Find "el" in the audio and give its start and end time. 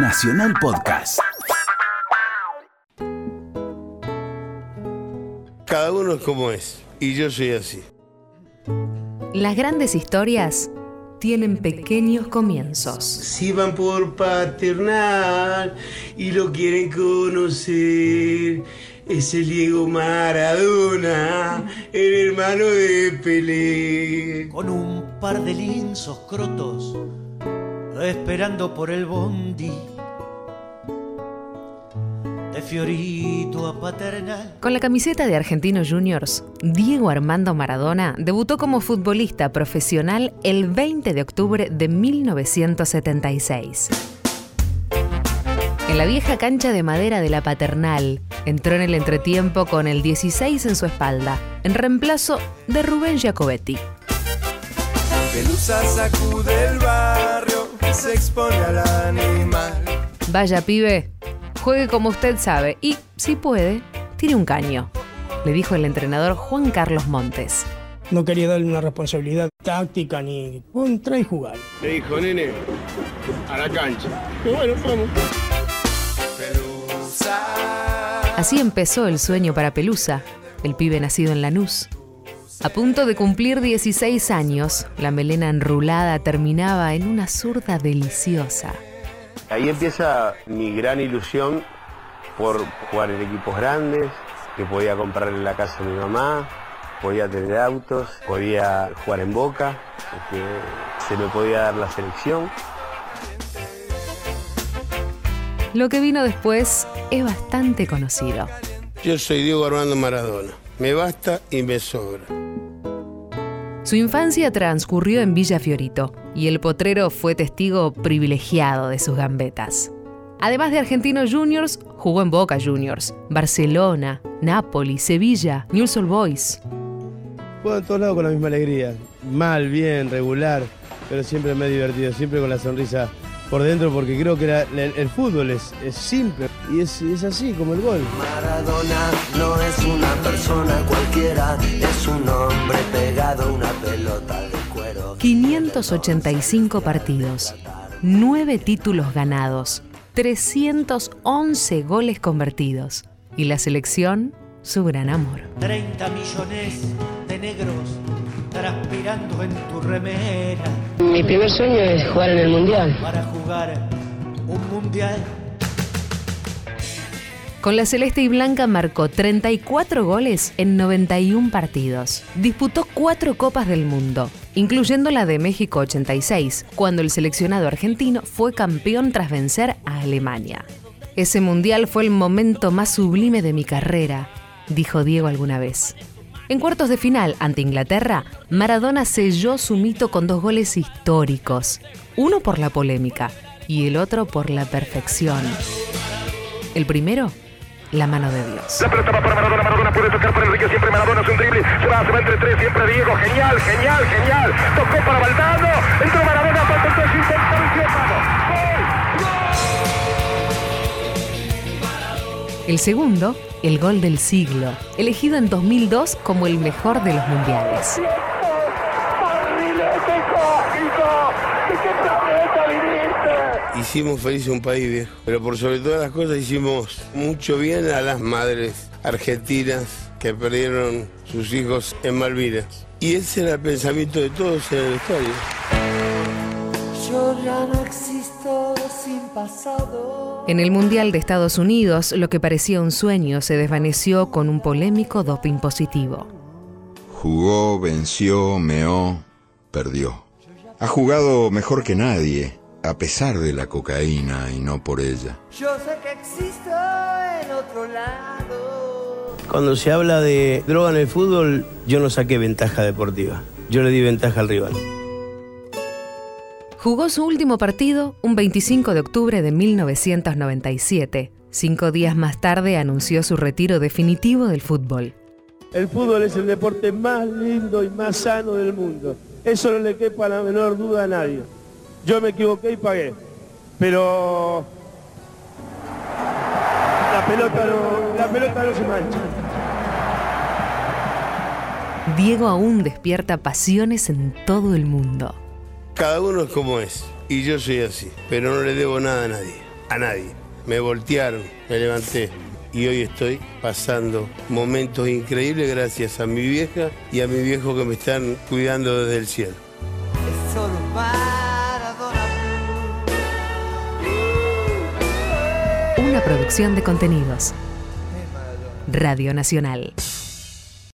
19.34-19.48, 21.92-22.28, 28.90-29.06, 40.42-40.68, 48.82-48.94, 49.86-50.02, 56.66-56.78, 65.74-65.84, 79.08-79.18, 80.62-80.74, 116.48-116.60, 134.84-135.08, 137.72-137.80, 162.38-162.48, 177.02-177.10, 182.04-182.10, 193.88-193.96, 196.76-196.86, 207.02-207.08, 212.68-212.78, 213.62-213.78, 216.46-216.58, 233.54-233.60, 234.78-234.94, 240.60-240.70, 260.96-261.08, 275.72-275.88, 276.36-276.46, 294.74-294.86, 309.18-309.26